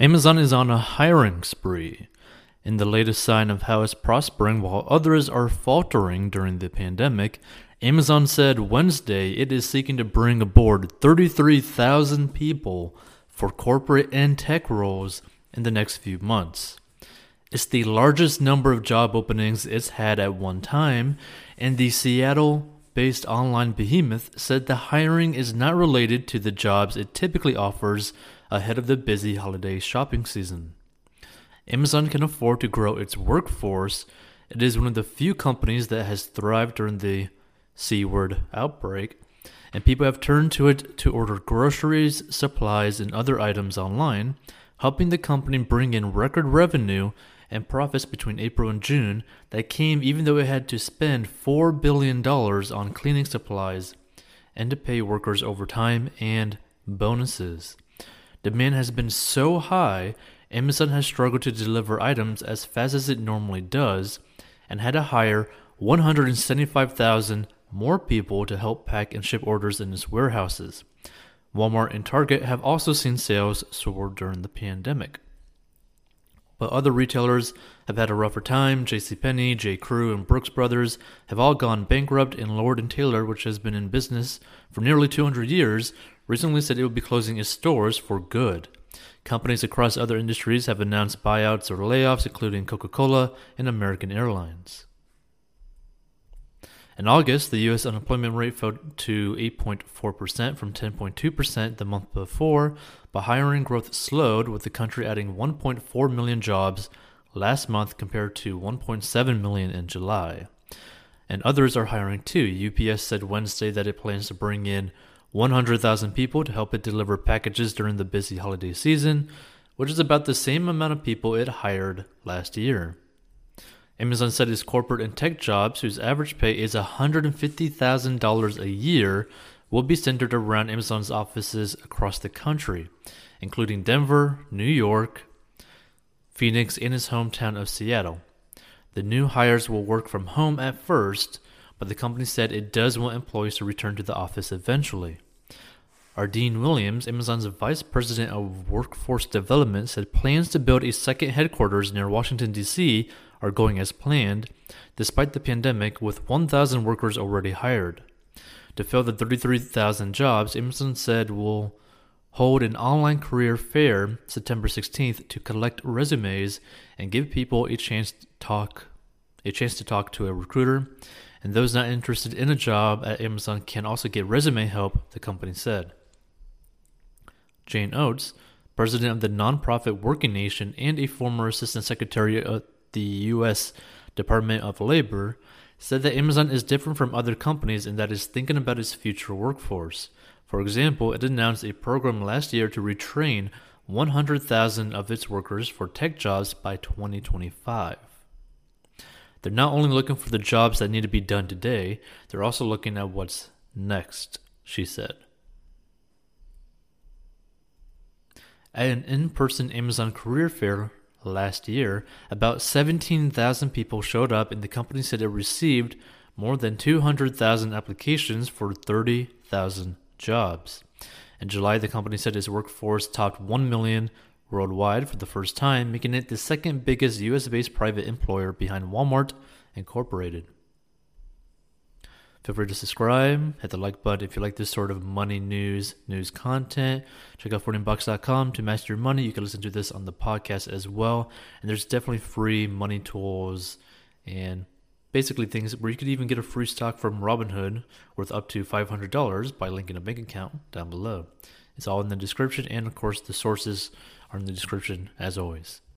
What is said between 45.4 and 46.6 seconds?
bring in record